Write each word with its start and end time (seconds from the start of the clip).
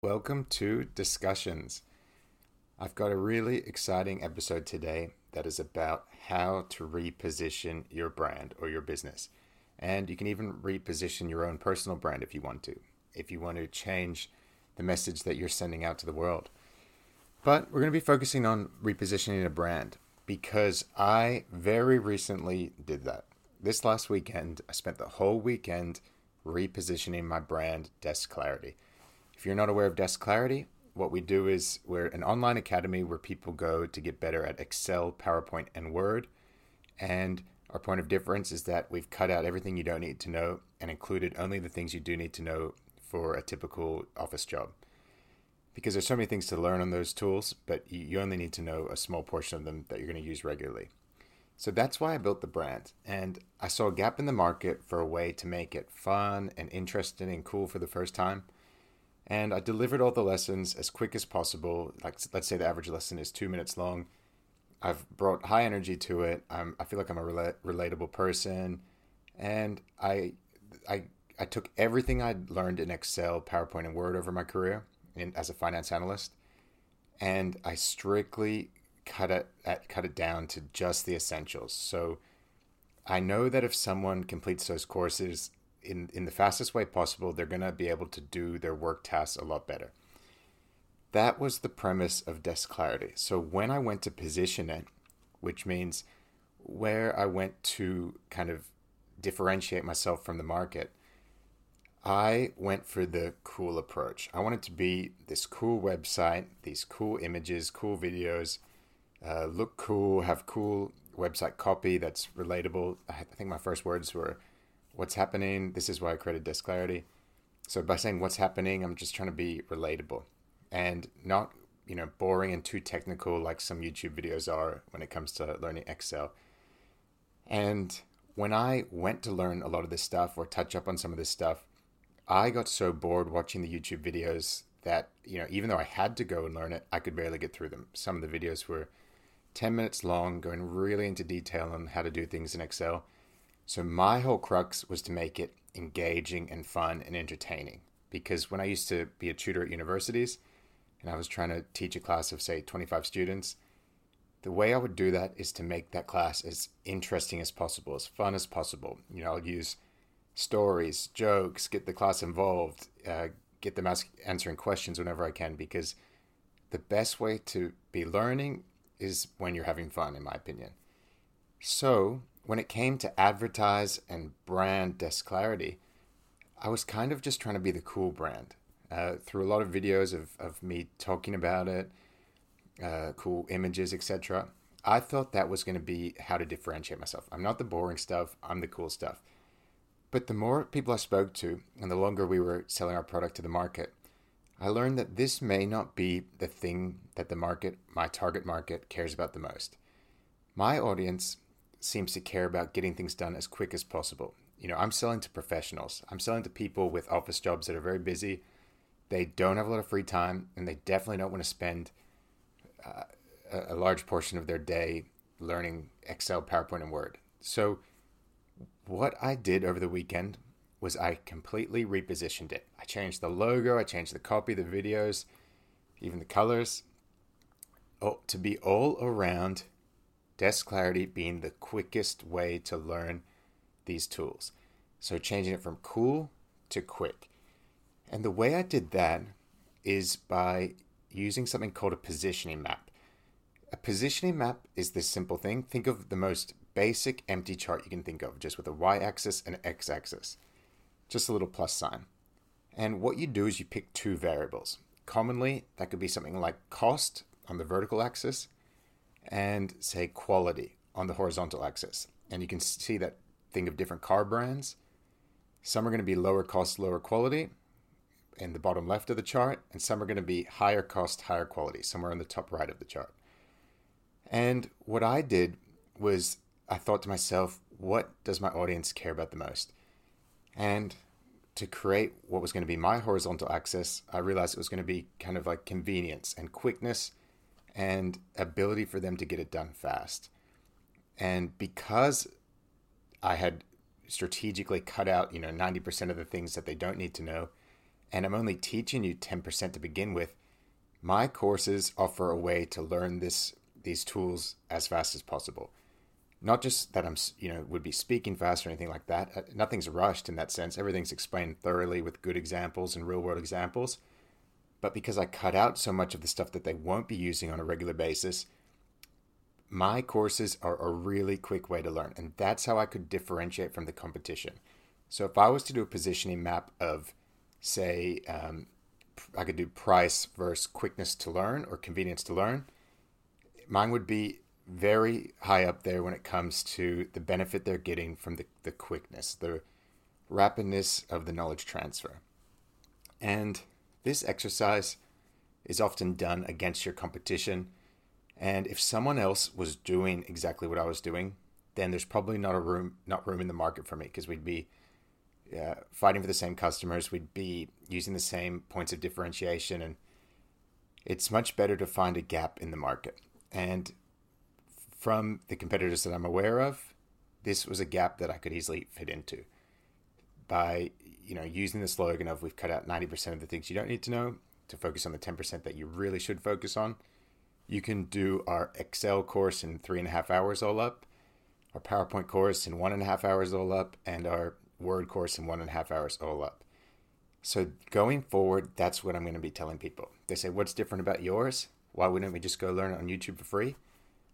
Welcome 0.00 0.46
to 0.50 0.84
Discussions. 0.94 1.82
I've 2.78 2.94
got 2.94 3.10
a 3.10 3.16
really 3.16 3.56
exciting 3.56 4.22
episode 4.22 4.64
today 4.64 5.08
that 5.32 5.44
is 5.44 5.58
about 5.58 6.04
how 6.28 6.66
to 6.68 6.86
reposition 6.86 7.82
your 7.90 8.08
brand 8.08 8.54
or 8.60 8.68
your 8.68 8.80
business. 8.80 9.28
And 9.76 10.08
you 10.08 10.14
can 10.14 10.28
even 10.28 10.52
reposition 10.52 11.28
your 11.28 11.44
own 11.44 11.58
personal 11.58 11.98
brand 11.98 12.22
if 12.22 12.32
you 12.32 12.40
want 12.40 12.62
to, 12.62 12.78
if 13.12 13.32
you 13.32 13.40
want 13.40 13.56
to 13.56 13.66
change 13.66 14.30
the 14.76 14.84
message 14.84 15.24
that 15.24 15.34
you're 15.34 15.48
sending 15.48 15.84
out 15.84 15.98
to 15.98 16.06
the 16.06 16.12
world. 16.12 16.48
But 17.42 17.72
we're 17.72 17.80
going 17.80 17.92
to 17.92 17.98
be 17.98 17.98
focusing 17.98 18.46
on 18.46 18.70
repositioning 18.80 19.44
a 19.44 19.50
brand 19.50 19.96
because 20.26 20.84
I 20.96 21.42
very 21.50 21.98
recently 21.98 22.70
did 22.86 23.02
that. 23.06 23.24
This 23.60 23.84
last 23.84 24.08
weekend, 24.08 24.60
I 24.68 24.72
spent 24.74 24.98
the 24.98 25.08
whole 25.08 25.40
weekend 25.40 25.98
repositioning 26.46 27.24
my 27.24 27.40
brand, 27.40 27.90
Desk 28.00 28.30
Clarity. 28.30 28.76
If 29.38 29.46
you're 29.46 29.54
not 29.54 29.68
aware 29.68 29.86
of 29.86 29.94
Desk 29.94 30.18
Clarity, 30.18 30.66
what 30.94 31.12
we 31.12 31.20
do 31.20 31.46
is 31.46 31.78
we're 31.86 32.06
an 32.06 32.24
online 32.24 32.56
academy 32.56 33.04
where 33.04 33.18
people 33.18 33.52
go 33.52 33.86
to 33.86 34.00
get 34.00 34.18
better 34.18 34.44
at 34.44 34.58
Excel, 34.58 35.12
PowerPoint, 35.12 35.66
and 35.76 35.94
Word. 35.94 36.26
And 36.98 37.44
our 37.70 37.78
point 37.78 38.00
of 38.00 38.08
difference 38.08 38.50
is 38.50 38.64
that 38.64 38.90
we've 38.90 39.08
cut 39.10 39.30
out 39.30 39.44
everything 39.44 39.76
you 39.76 39.84
don't 39.84 40.00
need 40.00 40.18
to 40.20 40.28
know 40.28 40.58
and 40.80 40.90
included 40.90 41.36
only 41.38 41.60
the 41.60 41.68
things 41.68 41.94
you 41.94 42.00
do 42.00 42.16
need 42.16 42.32
to 42.32 42.42
know 42.42 42.74
for 43.00 43.34
a 43.34 43.42
typical 43.42 44.06
office 44.16 44.44
job. 44.44 44.70
Because 45.72 45.94
there's 45.94 46.08
so 46.08 46.16
many 46.16 46.26
things 46.26 46.48
to 46.48 46.56
learn 46.56 46.80
on 46.80 46.90
those 46.90 47.12
tools, 47.12 47.54
but 47.64 47.84
you 47.88 48.20
only 48.20 48.36
need 48.36 48.52
to 48.54 48.62
know 48.62 48.88
a 48.90 48.96
small 48.96 49.22
portion 49.22 49.56
of 49.58 49.64
them 49.64 49.84
that 49.88 50.00
you're 50.00 50.08
going 50.08 50.20
to 50.20 50.28
use 50.28 50.42
regularly. 50.42 50.88
So 51.56 51.70
that's 51.70 52.00
why 52.00 52.14
I 52.14 52.18
built 52.18 52.40
the 52.40 52.48
brand. 52.48 52.90
And 53.06 53.38
I 53.60 53.68
saw 53.68 53.86
a 53.86 53.94
gap 53.94 54.18
in 54.18 54.26
the 54.26 54.32
market 54.32 54.82
for 54.82 54.98
a 54.98 55.06
way 55.06 55.30
to 55.34 55.46
make 55.46 55.76
it 55.76 55.92
fun 55.92 56.50
and 56.56 56.68
interesting 56.72 57.32
and 57.32 57.44
cool 57.44 57.68
for 57.68 57.78
the 57.78 57.86
first 57.86 58.16
time 58.16 58.42
and 59.28 59.52
I 59.52 59.60
delivered 59.60 60.00
all 60.00 60.10
the 60.10 60.22
lessons 60.22 60.74
as 60.74 60.90
quick 60.90 61.14
as 61.14 61.24
possible. 61.24 61.92
Like 62.02 62.16
let's 62.32 62.48
say 62.48 62.56
the 62.56 62.66
average 62.66 62.88
lesson 62.88 63.18
is 63.18 63.30
two 63.30 63.48
minutes 63.48 63.76
long. 63.76 64.06
I've 64.80 65.08
brought 65.16 65.46
high 65.46 65.64
energy 65.64 65.96
to 65.96 66.22
it. 66.22 66.44
I'm, 66.50 66.76
I 66.78 66.84
feel 66.84 66.98
like 66.98 67.10
I'm 67.10 67.18
a 67.18 67.22
rela- 67.22 67.54
relatable 67.64 68.12
person, 68.12 68.80
and 69.36 69.80
I, 70.00 70.34
I, 70.88 71.04
I 71.38 71.44
took 71.46 71.70
everything 71.76 72.22
I'd 72.22 72.50
learned 72.50 72.78
in 72.78 72.90
Excel, 72.90 73.40
PowerPoint, 73.40 73.86
and 73.86 73.94
Word 73.94 74.14
over 74.14 74.30
my 74.30 74.44
career 74.44 74.84
in, 75.16 75.32
as 75.34 75.50
a 75.50 75.54
finance 75.54 75.90
analyst, 75.90 76.32
and 77.20 77.56
I 77.64 77.74
strictly 77.74 78.70
cut 79.04 79.30
it 79.30 79.48
at, 79.64 79.88
cut 79.88 80.04
it 80.04 80.14
down 80.14 80.46
to 80.48 80.62
just 80.72 81.06
the 81.06 81.16
essentials. 81.16 81.72
So 81.72 82.18
I 83.06 83.18
know 83.20 83.48
that 83.48 83.64
if 83.64 83.74
someone 83.74 84.24
completes 84.24 84.68
those 84.68 84.84
courses 84.84 85.50
in, 85.88 86.10
in 86.12 86.26
the 86.26 86.30
fastest 86.30 86.74
way 86.74 86.84
possible, 86.84 87.32
they're 87.32 87.46
going 87.46 87.62
to 87.62 87.72
be 87.72 87.88
able 87.88 88.06
to 88.06 88.20
do 88.20 88.58
their 88.58 88.74
work 88.74 89.02
tasks 89.02 89.36
a 89.36 89.44
lot 89.44 89.66
better. 89.66 89.92
That 91.12 91.40
was 91.40 91.60
the 91.60 91.70
premise 91.70 92.20
of 92.20 92.42
Desk 92.42 92.68
Clarity. 92.68 93.12
So 93.14 93.38
when 93.38 93.70
I 93.70 93.78
went 93.78 94.02
to 94.02 94.10
position 94.10 94.68
it, 94.68 94.86
which 95.40 95.64
means 95.64 96.04
where 96.58 97.18
I 97.18 97.24
went 97.24 97.62
to 97.62 98.18
kind 98.28 98.50
of 98.50 98.66
differentiate 99.20 99.84
myself 99.84 100.24
from 100.24 100.36
the 100.36 100.44
market, 100.44 100.92
I 102.04 102.52
went 102.56 102.86
for 102.86 103.06
the 103.06 103.32
cool 103.42 103.78
approach. 103.78 104.28
I 104.34 104.40
wanted 104.40 104.62
to 104.62 104.72
be 104.72 105.12
this 105.26 105.46
cool 105.46 105.80
website, 105.80 106.44
these 106.62 106.84
cool 106.84 107.18
images, 107.22 107.70
cool 107.70 107.96
videos, 107.96 108.58
uh, 109.26 109.46
look 109.46 109.78
cool, 109.78 110.22
have 110.22 110.44
cool 110.44 110.92
website 111.16 111.56
copy 111.56 111.98
that's 111.98 112.28
relatable. 112.36 112.98
I 113.08 113.24
think 113.36 113.48
my 113.48 113.58
first 113.58 113.84
words 113.84 114.14
were 114.14 114.38
what's 114.98 115.14
happening. 115.14 115.70
This 115.74 115.88
is 115.88 116.00
why 116.00 116.12
I 116.12 116.16
created 116.16 116.42
Desk 116.42 116.64
Clarity. 116.64 117.04
So 117.68 117.82
by 117.82 117.94
saying 117.94 118.18
what's 118.18 118.36
happening, 118.36 118.82
I'm 118.82 118.96
just 118.96 119.14
trying 119.14 119.28
to 119.28 119.34
be 119.34 119.62
relatable 119.70 120.24
and 120.72 121.08
not, 121.24 121.52
you 121.86 121.94
know, 121.94 122.08
boring 122.18 122.52
and 122.52 122.64
too 122.64 122.80
technical 122.80 123.38
like 123.38 123.60
some 123.60 123.80
YouTube 123.80 124.20
videos 124.20 124.52
are 124.52 124.82
when 124.90 125.00
it 125.00 125.08
comes 125.08 125.30
to 125.32 125.56
learning 125.62 125.84
Excel. 125.86 126.32
And 127.46 128.00
when 128.34 128.52
I 128.52 128.86
went 128.90 129.22
to 129.22 129.30
learn 129.30 129.62
a 129.62 129.68
lot 129.68 129.84
of 129.84 129.90
this 129.90 130.02
stuff 130.02 130.36
or 130.36 130.44
touch 130.44 130.74
up 130.74 130.88
on 130.88 130.98
some 130.98 131.12
of 131.12 131.18
this 131.18 131.30
stuff, 131.30 131.64
I 132.26 132.50
got 132.50 132.68
so 132.68 132.92
bored 132.92 133.30
watching 133.30 133.62
the 133.62 133.72
YouTube 133.72 134.02
videos 134.02 134.64
that, 134.82 135.10
you 135.24 135.38
know, 135.38 135.46
even 135.48 135.70
though 135.70 135.78
I 135.78 135.84
had 135.84 136.16
to 136.16 136.24
go 136.24 136.44
and 136.44 136.56
learn 136.56 136.72
it, 136.72 136.86
I 136.90 136.98
could 136.98 137.14
barely 137.14 137.38
get 137.38 137.52
through 137.52 137.68
them. 137.68 137.86
Some 137.94 138.20
of 138.20 138.28
the 138.28 138.38
videos 138.38 138.66
were 138.66 138.88
10 139.54 139.76
minutes 139.76 140.02
long, 140.02 140.40
going 140.40 140.60
really 140.68 141.06
into 141.06 141.22
detail 141.22 141.70
on 141.72 141.86
how 141.86 142.02
to 142.02 142.10
do 142.10 142.26
things 142.26 142.56
in 142.56 142.60
Excel 142.60 143.04
so 143.68 143.84
my 143.84 144.20
whole 144.20 144.38
crux 144.38 144.88
was 144.88 145.02
to 145.02 145.12
make 145.12 145.38
it 145.38 145.52
engaging 145.74 146.50
and 146.50 146.64
fun 146.64 147.02
and 147.04 147.14
entertaining. 147.14 147.82
Because 148.08 148.50
when 148.50 148.62
I 148.62 148.64
used 148.64 148.88
to 148.88 149.10
be 149.18 149.28
a 149.28 149.34
tutor 149.34 149.62
at 149.62 149.70
universities 149.70 150.38
and 151.02 151.10
I 151.10 151.16
was 151.16 151.28
trying 151.28 151.50
to 151.50 151.66
teach 151.74 151.94
a 151.94 152.00
class 152.00 152.32
of, 152.32 152.40
say, 152.40 152.62
25 152.62 153.04
students, 153.04 153.56
the 154.40 154.50
way 154.50 154.72
I 154.72 154.78
would 154.78 154.96
do 154.96 155.10
that 155.10 155.34
is 155.36 155.52
to 155.52 155.62
make 155.62 155.90
that 155.90 156.06
class 156.06 156.42
as 156.42 156.70
interesting 156.86 157.42
as 157.42 157.50
possible, 157.50 157.94
as 157.94 158.06
fun 158.06 158.34
as 158.34 158.46
possible. 158.46 159.00
You 159.12 159.22
know, 159.22 159.32
I'll 159.32 159.46
use 159.46 159.76
stories, 160.34 161.08
jokes, 161.08 161.68
get 161.68 161.84
the 161.84 161.92
class 161.92 162.22
involved, 162.22 162.88
uh, 163.06 163.28
get 163.60 163.76
them 163.76 163.86
ask, 163.86 164.08
answering 164.24 164.56
questions 164.56 164.98
whenever 164.98 165.26
I 165.26 165.30
can, 165.30 165.56
because 165.56 165.94
the 166.70 166.78
best 166.78 167.20
way 167.20 167.36
to 167.44 167.72
be 167.92 168.06
learning 168.06 168.64
is 168.98 169.28
when 169.36 169.54
you're 169.54 169.64
having 169.64 169.90
fun, 169.90 170.16
in 170.16 170.22
my 170.22 170.32
opinion. 170.32 170.70
So 171.60 172.22
when 172.48 172.58
it 172.58 172.66
came 172.66 172.96
to 172.96 173.20
advertise 173.20 174.00
and 174.08 174.32
brand 174.46 174.96
Desk 174.96 175.22
Clarity, 175.22 175.76
I 176.58 176.70
was 176.70 176.82
kind 176.82 177.12
of 177.12 177.20
just 177.20 177.42
trying 177.42 177.56
to 177.56 177.60
be 177.60 177.72
the 177.72 177.82
cool 177.82 178.10
brand. 178.10 178.54
Uh, 178.90 179.16
through 179.16 179.44
a 179.44 179.52
lot 179.52 179.60
of 179.60 179.68
videos 179.68 180.14
of, 180.14 180.30
of 180.38 180.62
me 180.62 180.86
talking 180.96 181.34
about 181.34 181.68
it, 181.68 181.90
uh, 182.82 183.12
cool 183.16 183.46
images, 183.50 183.92
etc. 183.92 184.48
I 184.82 184.98
thought 184.98 185.32
that 185.32 185.50
was 185.50 185.62
going 185.62 185.74
to 185.74 185.80
be 185.80 186.14
how 186.18 186.38
to 186.38 186.46
differentiate 186.46 186.98
myself. 186.98 187.28
I'm 187.30 187.42
not 187.42 187.58
the 187.58 187.64
boring 187.64 187.98
stuff, 187.98 188.34
I'm 188.42 188.60
the 188.60 188.66
cool 188.66 188.88
stuff. 188.88 189.20
But 190.10 190.26
the 190.26 190.32
more 190.32 190.64
people 190.64 190.94
I 190.94 190.96
spoke 190.96 191.34
to, 191.34 191.60
and 191.78 191.90
the 191.90 191.96
longer 191.96 192.26
we 192.26 192.40
were 192.40 192.64
selling 192.66 192.96
our 192.96 193.02
product 193.02 193.36
to 193.36 193.42
the 193.42 193.50
market, 193.50 193.92
I 194.58 194.68
learned 194.68 194.98
that 194.98 195.16
this 195.16 195.42
may 195.42 195.66
not 195.66 195.94
be 195.94 196.22
the 196.38 196.46
thing 196.46 197.00
that 197.16 197.28
the 197.28 197.36
market, 197.36 197.76
my 197.94 198.08
target 198.08 198.46
market, 198.46 198.88
cares 198.88 199.12
about 199.12 199.34
the 199.34 199.38
most. 199.38 199.76
My 200.56 200.78
audience 200.78 201.36
seems 201.80 202.12
to 202.12 202.20
care 202.20 202.44
about 202.44 202.74
getting 202.74 202.94
things 202.94 203.14
done 203.14 203.36
as 203.36 203.46
quick 203.46 203.72
as 203.72 203.84
possible. 203.84 204.34
You 204.58 204.68
know, 204.68 204.76
I'm 204.76 204.90
selling 204.90 205.20
to 205.20 205.30
professionals. 205.30 206.02
I'm 206.08 206.18
selling 206.18 206.42
to 206.42 206.50
people 206.50 206.90
with 206.90 207.10
office 207.10 207.40
jobs 207.40 207.66
that 207.66 207.76
are 207.76 207.80
very 207.80 207.98
busy. 207.98 208.42
They 209.08 209.24
don't 209.24 209.56
have 209.56 209.66
a 209.66 209.70
lot 209.70 209.78
of 209.78 209.86
free 209.86 210.02
time, 210.02 210.48
and 210.56 210.66
they 210.66 210.78
definitely 210.84 211.18
don't 211.18 211.30
want 211.30 211.42
to 211.42 211.48
spend 211.48 211.92
uh, 212.84 213.04
a, 213.52 213.74
large 213.74 214.06
portion 214.06 214.36
of 214.36 214.46
their 214.46 214.58
day 214.58 215.04
learning 215.40 215.90
Excel, 216.02 216.42
PowerPoint, 216.42 216.82
and 216.82 216.90
Word. 216.90 217.18
So, 217.40 217.78
what 218.86 219.14
I 219.22 219.34
did 219.34 219.64
over 219.64 219.78
the 219.78 219.88
weekend 219.88 220.38
was 220.80 220.96
I 220.96 221.18
completely 221.24 221.84
repositioned 221.84 222.52
it. 222.52 222.66
I 222.78 222.84
changed 222.84 223.20
the 223.20 223.28
logo, 223.28 223.78
I 223.78 223.84
changed 223.84 224.14
the 224.14 224.18
copy, 224.18 224.54
the 224.54 224.62
videos, 224.62 225.24
even 226.00 226.18
the 226.18 226.24
colors, 226.24 226.82
oh, 228.02 228.20
to 228.26 228.38
be 228.38 228.58
all 228.58 228.98
around 229.00 229.64
Desk 230.38 230.64
Clarity 230.64 231.04
being 231.04 231.40
the 231.40 231.50
quickest 231.50 232.24
way 232.24 232.58
to 232.60 232.76
learn 232.76 233.22
these 233.84 234.06
tools. 234.06 234.52
So 235.00 235.18
changing 235.18 235.54
it 235.54 235.60
from 235.60 235.78
cool 235.82 236.30
to 236.70 236.80
quick. 236.80 237.28
And 238.08 238.24
the 238.24 238.30
way 238.30 238.54
I 238.54 238.62
did 238.62 238.92
that 238.92 239.22
is 239.84 240.16
by 240.16 240.74
using 241.10 241.44
something 241.44 241.72
called 241.72 241.92
a 241.92 241.96
positioning 241.96 242.62
map. 242.62 242.90
A 243.72 243.76
positioning 243.76 244.38
map 244.38 244.60
is 244.76 244.90
this 244.90 245.08
simple 245.08 245.36
thing. 245.36 245.62
Think 245.62 245.86
of 245.86 246.08
the 246.08 246.16
most 246.16 246.54
basic 246.74 247.24
empty 247.28 247.56
chart 247.56 247.84
you 247.84 247.90
can 247.90 248.02
think 248.02 248.22
of, 248.22 248.38
just 248.38 248.56
with 248.56 248.66
a 248.66 248.72
y 248.72 248.98
axis 248.98 249.42
and 249.44 249.56
an 249.56 249.60
x 249.64 249.90
axis, 249.90 250.38
just 251.08 251.28
a 251.28 251.32
little 251.32 251.48
plus 251.48 251.72
sign. 251.72 252.06
And 252.76 253.00
what 253.00 253.18
you 253.18 253.26
do 253.26 253.46
is 253.46 253.58
you 253.58 253.66
pick 253.66 253.92
two 253.92 254.16
variables. 254.16 254.78
Commonly, 255.04 255.64
that 255.76 255.90
could 255.90 255.98
be 255.98 256.08
something 256.08 256.40
like 256.40 256.56
cost 256.70 257.24
on 257.48 257.58
the 257.58 257.64
vertical 257.64 258.00
axis 258.00 258.48
and 259.28 259.74
say 259.78 260.08
quality 260.08 260.76
on 260.94 261.06
the 261.06 261.14
horizontal 261.14 261.64
axis. 261.64 262.08
And 262.30 262.42
you 262.42 262.48
can 262.48 262.60
see 262.60 262.98
that 262.98 263.16
think 263.52 263.68
of 263.68 263.76
different 263.76 264.02
car 264.02 264.24
brands. 264.24 264.76
Some 265.62 265.86
are 265.86 265.90
going 265.90 266.00
to 266.00 266.04
be 266.04 266.14
lower 266.14 266.42
cost, 266.42 266.78
lower 266.78 266.98
quality 266.98 267.50
in 268.38 268.52
the 268.52 268.58
bottom 268.58 268.86
left 268.86 269.10
of 269.10 269.16
the 269.16 269.22
chart, 269.22 269.64
and 269.72 269.82
some 269.82 270.02
are 270.02 270.06
going 270.06 270.16
to 270.16 270.22
be 270.22 270.44
higher 270.44 270.82
cost, 270.82 271.22
higher 271.22 271.44
quality, 271.44 271.82
somewhere 271.82 272.12
in 272.12 272.18
the 272.18 272.24
top 272.24 272.52
right 272.52 272.70
of 272.70 272.78
the 272.78 272.84
chart. 272.84 273.12
And 274.30 274.70
what 274.80 275.02
I 275.02 275.22
did 275.22 275.56
was 275.98 276.38
I 276.68 276.76
thought 276.76 277.02
to 277.02 277.08
myself, 277.08 277.60
what 277.76 278.10
does 278.24 278.40
my 278.40 278.48
audience 278.48 278.92
care 278.92 279.12
about 279.12 279.30
the 279.30 279.36
most? 279.36 279.72
And 280.56 280.94
to 281.54 281.66
create 281.66 282.12
what 282.26 282.42
was 282.42 282.52
going 282.52 282.62
to 282.62 282.68
be 282.68 282.76
my 282.76 282.98
horizontal 282.98 283.50
axis, 283.50 284.02
I 284.12 284.18
realized 284.18 284.54
it 284.54 284.58
was 284.58 284.68
going 284.68 284.82
to 284.82 284.84
be 284.84 285.06
kind 285.18 285.36
of 285.36 285.46
like 285.46 285.64
convenience 285.64 286.34
and 286.38 286.52
quickness 286.52 287.12
and 287.74 288.18
ability 288.36 288.84
for 288.84 289.00
them 289.00 289.16
to 289.16 289.24
get 289.24 289.38
it 289.40 289.50
done 289.50 289.70
fast. 289.72 290.30
And 291.18 291.56
because 291.58 292.28
I 293.22 293.34
had 293.36 293.64
strategically 294.06 294.80
cut 294.80 295.08
out, 295.08 295.32
you 295.32 295.40
know, 295.40 295.50
90% 295.50 296.10
of 296.10 296.16
the 296.16 296.24
things 296.24 296.54
that 296.54 296.66
they 296.66 296.74
don't 296.74 296.96
need 296.96 297.14
to 297.14 297.22
know 297.22 297.48
and 298.12 298.24
I'm 298.24 298.34
only 298.34 298.54
teaching 298.54 299.04
you 299.04 299.14
10% 299.14 299.72
to 299.72 299.78
begin 299.78 300.14
with, 300.14 300.34
my 301.02 301.26
courses 301.26 301.92
offer 301.96 302.30
a 302.30 302.36
way 302.36 302.64
to 302.66 302.82
learn 302.82 303.20
this 303.20 303.54
these 303.84 304.04
tools 304.04 304.56
as 304.68 304.88
fast 304.88 305.14
as 305.14 305.22
possible. 305.22 305.70
Not 306.42 306.60
just 306.60 306.92
that 306.92 307.06
I'm, 307.06 307.16
you 307.38 307.48
know, 307.48 307.64
would 307.68 307.82
be 307.82 307.92
speaking 307.92 308.36
fast 308.36 308.66
or 308.66 308.70
anything 308.70 308.90
like 308.90 309.06
that. 309.06 309.30
Uh, 309.34 309.42
nothing's 309.54 309.88
rushed 309.88 310.28
in 310.28 310.36
that 310.36 310.50
sense. 310.50 310.76
Everything's 310.76 311.12
explained 311.12 311.60
thoroughly 311.60 312.02
with 312.02 312.20
good 312.20 312.36
examples 312.36 312.96
and 312.96 313.06
real 313.06 313.20
world 313.20 313.38
examples. 313.38 313.98
But 314.80 314.94
because 314.94 315.18
I 315.18 315.26
cut 315.26 315.54
out 315.54 315.78
so 315.78 315.92
much 315.92 316.14
of 316.14 316.20
the 316.20 316.28
stuff 316.28 316.52
that 316.52 316.64
they 316.64 316.74
won't 316.74 317.08
be 317.08 317.16
using 317.16 317.50
on 317.50 317.60
a 317.60 317.64
regular 317.64 317.92
basis, 317.92 318.46
my 319.70 320.00
courses 320.00 320.56
are 320.62 320.80
a 320.80 320.90
really 320.90 321.36
quick 321.36 321.68
way 321.68 321.82
to 321.82 321.90
learn. 321.90 322.14
And 322.16 322.32
that's 322.36 322.64
how 322.64 322.78
I 322.78 322.86
could 322.86 323.08
differentiate 323.08 323.74
from 323.74 323.86
the 323.86 323.92
competition. 323.92 324.54
So 325.08 325.24
if 325.24 325.36
I 325.36 325.48
was 325.48 325.62
to 325.64 325.72
do 325.72 325.82
a 325.82 325.86
positioning 325.86 326.42
map 326.42 326.70
of, 326.80 327.12
say, 327.60 328.20
um, 328.28 328.66
I 329.36 329.44
could 329.44 329.56
do 329.56 329.66
price 329.66 330.26
versus 330.36 330.66
quickness 330.66 331.14
to 331.16 331.30
learn 331.30 331.66
or 331.70 331.76
convenience 331.76 332.22
to 332.24 332.34
learn, 332.34 332.66
mine 333.66 333.90
would 333.90 334.06
be 334.06 334.40
very 334.66 335.32
high 335.40 335.64
up 335.64 335.82
there 335.82 336.02
when 336.02 336.12
it 336.12 336.22
comes 336.22 336.62
to 336.62 337.08
the 337.14 337.20
benefit 337.20 337.64
they're 337.64 337.78
getting 337.78 338.16
from 338.16 338.36
the, 338.36 338.44
the 338.62 338.70
quickness, 338.70 339.34
the 339.34 339.62
rapidness 340.30 341.10
of 341.10 341.24
the 341.24 341.32
knowledge 341.32 341.64
transfer. 341.64 342.20
And 343.20 343.60
this 344.08 344.24
exercise 344.24 344.96
is 345.66 345.82
often 345.82 346.14
done 346.14 346.42
against 346.48 346.86
your 346.86 346.94
competition. 346.94 347.68
And 348.38 348.66
if 348.66 348.80
someone 348.80 349.18
else 349.18 349.54
was 349.54 349.76
doing 349.76 350.24
exactly 350.26 350.66
what 350.66 350.78
I 350.78 350.86
was 350.86 351.02
doing, 351.02 351.36
then 351.74 351.90
there's 351.90 352.06
probably 352.06 352.38
not 352.38 352.54
a 352.54 352.60
room 352.60 352.96
not 353.06 353.26
room 353.26 353.38
in 353.38 353.48
the 353.48 353.52
market 353.54 353.86
for 353.86 353.96
me 353.96 354.06
because 354.06 354.26
we'd 354.26 354.46
be 354.46 354.66
uh, 355.54 355.74
fighting 355.92 356.22
for 356.22 356.26
the 356.26 356.32
same 356.34 356.54
customers, 356.54 357.12
we'd 357.12 357.34
be 357.34 357.68
using 357.86 358.14
the 358.14 358.20
same 358.20 358.62
points 358.70 358.94
of 358.94 359.00
differentiation, 359.00 359.82
and 359.82 359.96
it's 361.04 361.30
much 361.30 361.54
better 361.54 361.76
to 361.76 361.86
find 361.86 362.16
a 362.16 362.22
gap 362.22 362.58
in 362.60 362.70
the 362.70 362.76
market. 362.78 363.20
And 363.52 363.92
from 364.98 365.40
the 365.48 365.56
competitors 365.56 366.04
that 366.04 366.14
I'm 366.14 366.24
aware 366.24 366.60
of, 366.60 366.94
this 367.44 367.66
was 367.66 367.78
a 367.78 367.84
gap 367.84 368.18
that 368.18 368.30
I 368.30 368.38
could 368.38 368.52
easily 368.52 368.86
fit 368.90 369.10
into 369.10 369.44
by 370.46 370.92
you 371.28 371.34
know 371.34 371.44
using 371.44 371.80
the 371.80 371.88
slogan 371.88 372.26
of 372.26 372.42
we've 372.42 372.56
cut 372.56 372.70
out 372.70 372.88
90% 372.88 373.34
of 373.34 373.40
the 373.40 373.46
things 373.46 373.68
you 373.68 373.76
don't 373.76 373.88
need 373.88 374.02
to 374.02 374.10
know 374.10 374.36
to 374.68 374.76
focus 374.76 375.06
on 375.06 375.12
the 375.12 375.18
10% 375.18 375.62
that 375.62 375.76
you 375.76 375.86
really 375.86 376.18
should 376.18 376.40
focus 376.40 376.76
on. 376.76 376.96
You 377.66 377.80
can 377.80 378.04
do 378.04 378.42
our 378.46 378.70
Excel 378.74 379.22
course 379.22 379.62
in 379.62 379.78
three 379.78 379.98
and 379.98 380.08
a 380.08 380.10
half 380.10 380.30
hours 380.30 380.62
all 380.62 380.80
up, 380.80 381.04
our 381.74 381.80
PowerPoint 381.80 382.26
course 382.26 382.66
in 382.66 382.78
one 382.78 382.92
and 382.92 383.02
a 383.02 383.04
half 383.04 383.24
hours 383.24 383.52
all 383.52 383.72
up, 383.72 383.96
and 384.06 384.26
our 384.26 384.54
Word 384.80 385.08
course 385.08 385.38
in 385.38 385.46
one 385.46 385.60
and 385.60 385.70
a 385.70 385.72
half 385.72 385.90
hours 385.90 386.18
all 386.20 386.42
up. 386.42 386.62
So 387.42 387.68
going 387.90 388.22
forward, 388.22 388.70
that's 388.76 389.02
what 389.02 389.16
I'm 389.16 389.22
going 389.22 389.34
to 389.34 389.40
be 389.40 389.50
telling 389.50 389.78
people. 389.78 390.10
They 390.28 390.34
say, 390.34 390.48
What's 390.48 390.72
different 390.72 391.00
about 391.00 391.22
yours? 391.22 391.68
Why 391.92 392.06
wouldn't 392.06 392.32
we 392.32 392.40
just 392.40 392.58
go 392.58 392.72
learn 392.72 392.92
it 392.92 392.98
on 392.98 393.08
YouTube 393.08 393.38
for 393.38 393.44
free? 393.44 393.76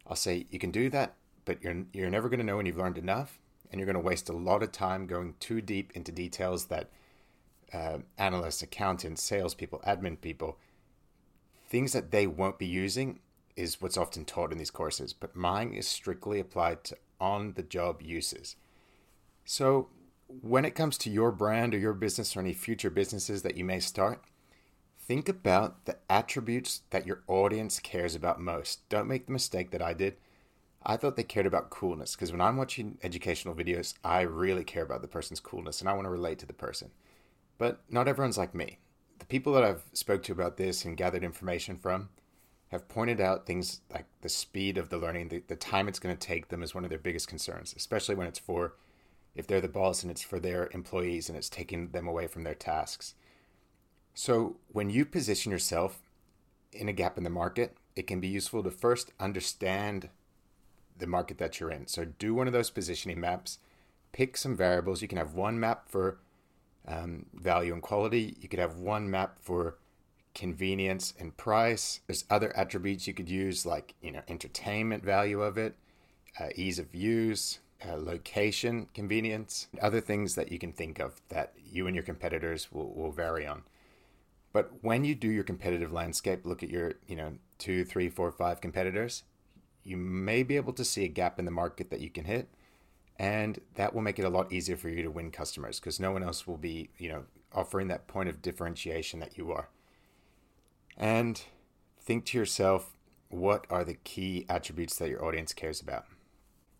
I'll 0.07 0.17
say, 0.17 0.47
You 0.51 0.59
can 0.59 0.71
do 0.71 0.91
that, 0.91 1.15
but 1.45 1.63
you're, 1.63 1.85
you're 1.93 2.11
never 2.11 2.29
going 2.29 2.41
to 2.41 2.47
know 2.47 2.57
when 2.57 2.67
you've 2.67 2.77
learned 2.77 2.99
enough. 2.99 3.39
And 3.75 3.81
you're 3.81 3.93
going 3.93 4.01
to 4.01 4.09
waste 4.09 4.29
a 4.29 4.33
lot 4.33 4.63
of 4.63 4.71
time 4.71 5.09
going 5.09 5.35
too 5.41 5.61
deep 5.61 5.91
into 5.97 6.13
details 6.13 6.67
that 6.67 6.91
uh, 7.73 7.99
analysts, 8.17 8.63
accountants, 8.63 9.21
salespeople, 9.21 9.83
admin 9.85 10.21
people, 10.21 10.61
things 11.69 11.93
that 11.93 12.13
they 12.13 12.29
won't 12.29 12.57
be 12.57 12.67
using 12.67 13.19
is 13.57 13.83
what's 13.83 13.97
often 13.97 14.25
taught 14.25 14.53
in 14.53 14.59
these 14.59 14.71
courses. 14.71 15.13
But 15.13 15.35
mine 15.35 15.73
is 15.73 15.89
strictly 15.89 16.39
applied 16.39 16.85
to 16.85 16.99
on 17.21 17.55
the 17.55 17.65
job 17.65 18.01
uses. 18.01 18.55
So 19.45 19.89
when 20.29 20.65
it 20.65 20.77
comes 20.77 20.97
to 20.99 21.11
your 21.11 21.33
brand 21.33 21.75
or 21.75 21.79
your 21.79 21.95
business 21.95 22.37
or 22.37 22.41
any 22.43 22.53
future 22.53 22.91
businesses 22.91 23.43
that 23.43 23.57
you 23.57 23.65
may 23.65 23.81
start, 23.81 24.23
think 25.01 25.29
about 25.29 25.85
the 25.87 25.97
attributes 26.09 26.83
that 26.91 27.09
your 27.09 27.25
audience 27.27 27.81
cares 27.81 28.15
about 28.15 28.41
most. 28.41 28.89
Don't 28.89 29.09
make 29.09 29.27
the 29.27 29.33
mistake 29.33 29.73
that 29.73 29.83
I 29.83 29.95
did. 29.95 30.15
I 30.87 30.97
thought 30.97 31.17
they 31.17 31.23
cared 31.23 31.47
about 31.47 31.71
coolness 31.71 32.15
because 32.15 32.31
when 32.31 32.41
I'm 32.41 32.57
watching 32.57 32.99
educational 33.03 33.55
videos, 33.55 33.95
I 34.05 34.21
really 34.23 34.65
care 34.65 34.83
about 34.83 35.03
the 35.03 35.09
person's 35.09 35.41
coolness 35.41 35.81
and 35.81 35.89
I 35.89 35.95
want 35.95 36.05
to 36.05 36.11
relate 36.11 36.39
to 36.41 36.47
the 36.47 36.53
person. 36.53 36.91
But 37.57 37.81
not 37.89 38.09
everyone's 38.09 38.39
like 38.39 38.55
me. 38.55 38.79
The 39.19 39.27
people 39.27 39.55
that 39.55 39.65
I've 39.65 39.85
spoke 39.93 40.23
to 40.25 40.33
about 40.33 40.57
this 40.57 40.85
and 40.85 40.97
gathered 40.97 41.25
information 41.25 41.79
from 41.79 42.11
have 42.69 42.89
pointed 42.89 43.21
out 43.21 43.47
things 43.47 43.81
like 43.93 44.07
the 44.21 44.29
speed 44.29 44.77
of 44.77 44.89
the 44.91 44.99
learning, 44.99 45.29
the, 45.29 45.43
the 45.47 45.57
time 45.57 45.89
it's 45.89 45.99
going 45.99 46.15
to 46.15 46.27
take 46.27 46.49
them 46.49 46.63
is 46.63 46.75
one 46.75 46.85
of 46.85 46.91
their 46.91 46.99
biggest 46.99 47.29
concerns, 47.29 47.73
especially 47.77 48.15
when 48.15 48.27
it's 48.27 48.39
for 48.39 48.75
if 49.35 49.47
they're 49.47 49.61
the 49.61 49.69
boss 49.69 50.03
and 50.03 50.11
it's 50.11 50.23
for 50.23 50.39
their 50.39 50.69
employees 50.73 51.29
and 51.29 51.39
it's 51.39 51.49
taking 51.49 51.91
them 51.91 52.07
away 52.07 52.27
from 52.27 52.45
their 52.45 52.55
tasks. 52.55 53.15
So, 54.13 54.57
when 54.69 54.91
you 54.91 55.05
position 55.05 55.51
yourself 55.51 56.01
in 56.73 56.89
a 56.89 56.93
gap 56.93 57.19
in 57.19 57.25
the 57.25 57.31
market, 57.31 57.77
it 57.97 58.07
can 58.07 58.21
be 58.21 58.29
useful 58.29 58.63
to 58.63 58.71
first 58.71 59.13
understand 59.19 60.09
the 60.97 61.07
market 61.07 61.39
that 61.39 61.61
you're 61.61 61.71
in. 61.71 61.87
So, 61.87 62.05
do 62.05 62.35
one 62.35 62.47
of 62.47 62.53
those 62.53 62.71
positioning 62.71 63.21
maps, 63.21 63.59
pick 64.13 64.37
some 64.37 64.57
variables. 64.57 65.03
You 65.03 65.09
can 65.09 65.19
have 65.19 65.35
one 65.35 65.59
map 65.59 65.89
for 65.89 66.19
um, 66.87 67.27
value 67.35 67.73
and 67.73 67.83
quality, 67.83 68.37
you 68.41 68.49
could 68.49 68.59
have 68.59 68.77
one 68.77 69.11
map 69.11 69.39
for 69.41 69.77
convenience 70.35 71.15
and 71.19 71.37
price. 71.37 72.01
There's 72.07 72.25
other 72.29 72.55
attributes 72.57 73.07
you 73.07 73.15
could 73.15 73.29
use, 73.29 73.65
like 73.65 73.95
you 74.03 74.11
know, 74.11 74.23
entertainment 74.29 75.05
value 75.05 75.41
of 75.43 75.57
it, 75.57 75.77
uh, 76.39 76.49
ease 76.57 76.79
of 76.79 76.95
use, 76.95 77.61
uh, 77.89 77.97
location, 77.97 78.89
convenience, 78.95 79.69
other 79.81 80.01
things 80.01 80.35
that 80.35 80.51
you 80.51 80.59
can 80.59 80.73
think 80.73 80.99
of 80.99 81.21
that 81.29 81.53
you 81.57 81.87
and 81.87 81.95
your 81.95 82.05
competitors 82.05 82.69
will, 82.73 82.93
will 82.93 83.13
vary 83.13 83.47
on. 83.47 83.63
But 84.53 84.71
when 84.83 85.05
you 85.05 85.15
do 85.15 85.29
your 85.29 85.45
competitive 85.45 85.93
landscape, 85.93 86.45
look 86.45 86.63
at 86.63 86.71
your, 86.71 86.95
you 87.07 87.17
know, 87.17 87.35
two, 87.59 87.85
three, 87.85 88.09
four, 88.09 88.31
five 88.31 88.61
competitors, 88.61 89.25
you 89.85 89.97
may 89.97 90.43
be 90.43 90.57
able 90.57 90.73
to 90.73 90.85
see 90.85 91.05
a 91.05 91.09
gap 91.09 91.39
in 91.39 91.45
the 91.45 91.51
market 91.51 91.91
that 91.91 92.01
you 92.01 92.11
can 92.11 92.25
hit. 92.25 92.49
And 93.17 93.61
that 93.75 93.95
will 93.95 94.03
make 94.03 94.19
it 94.19 94.25
a 94.25 94.31
lot 94.31 94.53
easier 94.53 94.77
for 94.77 94.89
you 94.89 95.03
to 95.05 95.11
win 95.11 95.31
customers 95.31 95.79
because 95.79 96.01
no 96.01 96.11
one 96.11 96.25
else 96.25 96.47
will 96.47 96.57
be, 96.57 96.91
you 96.99 97.09
know, 97.09 97.25
offering 97.53 97.87
that 97.89 98.09
point 98.09 98.29
of 98.29 98.43
differentiation 98.43 99.21
that 99.21 99.39
you 99.39 99.53
are. 99.53 99.69
And 100.97 101.41
think 102.01 102.25
to 102.27 102.39
yourself, 102.39 102.97
what 103.29 103.67
are 103.71 103.85
the 103.85 103.95
key 103.95 104.47
attributes 104.49 104.97
that 104.97 105.11
your 105.11 105.25
audience 105.25 105.53
cares 105.53 105.81
about? 105.81 106.07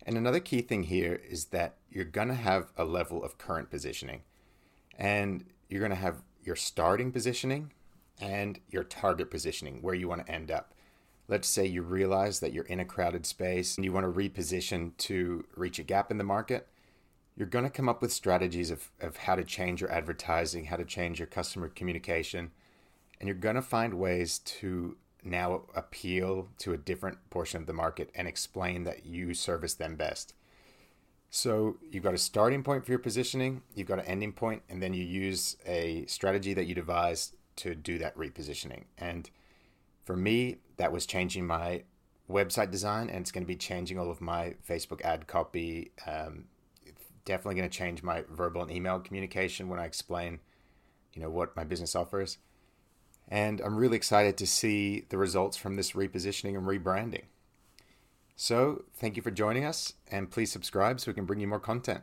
And 0.05 0.17
another 0.17 0.39
key 0.39 0.61
thing 0.61 0.83
here 0.83 1.21
is 1.27 1.45
that 1.45 1.75
you're 1.89 2.03
going 2.05 2.27
to 2.27 2.33
have 2.33 2.71
a 2.77 2.83
level 2.83 3.23
of 3.23 3.37
current 3.37 3.69
positioning. 3.69 4.21
And 4.97 5.45
you're 5.69 5.79
going 5.79 5.91
to 5.91 5.95
have 5.95 6.21
your 6.43 6.55
starting 6.55 7.11
positioning 7.11 7.71
and 8.19 8.59
your 8.69 8.83
target 8.83 9.31
positioning, 9.31 9.81
where 9.81 9.95
you 9.95 10.07
want 10.07 10.25
to 10.25 10.31
end 10.31 10.51
up. 10.51 10.73
Let's 11.27 11.47
say 11.47 11.65
you 11.65 11.81
realize 11.81 12.39
that 12.39 12.53
you're 12.53 12.65
in 12.65 12.79
a 12.79 12.85
crowded 12.85 13.25
space 13.25 13.75
and 13.75 13.85
you 13.85 13.91
want 13.91 14.05
to 14.05 14.11
reposition 14.11 14.95
to 14.97 15.45
reach 15.55 15.79
a 15.79 15.83
gap 15.83 16.11
in 16.11 16.17
the 16.17 16.23
market. 16.23 16.67
You're 17.35 17.47
going 17.47 17.65
to 17.65 17.71
come 17.71 17.89
up 17.89 18.01
with 18.01 18.13
strategies 18.13 18.71
of, 18.71 18.91
of 19.01 19.17
how 19.17 19.35
to 19.35 19.43
change 19.43 19.81
your 19.81 19.91
advertising, 19.91 20.65
how 20.65 20.77
to 20.77 20.85
change 20.85 21.19
your 21.19 21.27
customer 21.27 21.67
communication, 21.67 22.51
and 23.19 23.27
you're 23.27 23.35
going 23.35 23.55
to 23.55 23.61
find 23.61 23.95
ways 23.95 24.39
to 24.39 24.97
now 25.23 25.63
appeal 25.75 26.47
to 26.59 26.73
a 26.73 26.77
different 26.77 27.17
portion 27.29 27.59
of 27.59 27.67
the 27.67 27.73
market 27.73 28.11
and 28.15 28.27
explain 28.27 28.83
that 28.83 29.05
you 29.05 29.33
service 29.33 29.73
them 29.73 29.95
best. 29.95 30.33
So 31.29 31.77
you've 31.91 32.03
got 32.03 32.13
a 32.13 32.19
starting 32.19 32.63
point 32.63 32.85
for 32.85 32.91
your 32.91 32.99
positioning, 32.99 33.63
you've 33.73 33.87
got 33.87 33.99
an 33.99 34.05
ending 34.05 34.31
point, 34.31 34.61
and 34.69 34.81
then 34.81 34.93
you 34.93 35.03
use 35.03 35.57
a 35.65 36.05
strategy 36.05 36.53
that 36.53 36.67
you 36.67 36.75
devised 36.75 37.35
to 37.57 37.75
do 37.75 37.97
that 37.97 38.15
repositioning. 38.15 38.83
And 38.97 39.29
for 40.05 40.15
me, 40.15 40.57
that 40.77 40.91
was 40.91 41.05
changing 41.05 41.45
my 41.45 41.83
website 42.29 42.71
design, 42.71 43.09
and 43.09 43.19
it's 43.19 43.31
going 43.31 43.43
to 43.43 43.47
be 43.47 43.55
changing 43.55 43.99
all 43.99 44.09
of 44.09 44.21
my 44.21 44.55
Facebook 44.67 45.01
ad 45.01 45.27
copy. 45.27 45.91
Um, 46.07 46.45
definitely 47.25 47.55
going 47.55 47.69
to 47.69 47.75
change 47.75 48.03
my 48.03 48.23
verbal 48.29 48.61
and 48.61 48.71
email 48.71 48.99
communication 48.99 49.67
when 49.67 49.79
I 49.79 49.85
explain, 49.85 50.39
you 51.13 51.21
know, 51.21 51.29
what 51.29 51.55
my 51.55 51.63
business 51.63 51.95
offers. 51.95 52.37
And 53.27 53.59
I'm 53.61 53.75
really 53.75 53.97
excited 53.97 54.37
to 54.37 54.45
see 54.45 55.05
the 55.09 55.17
results 55.17 55.57
from 55.57 55.75
this 55.75 55.93
repositioning 55.93 56.55
and 56.55 56.67
rebranding. 56.67 57.23
So, 58.35 58.83
thank 58.93 59.15
you 59.15 59.23
for 59.23 59.31
joining 59.31 59.65
us, 59.65 59.93
and 60.11 60.29
please 60.29 60.51
subscribe 60.51 60.99
so 60.99 61.09
we 61.09 61.15
can 61.15 61.25
bring 61.25 61.39
you 61.39 61.47
more 61.47 61.59
content. 61.59 62.01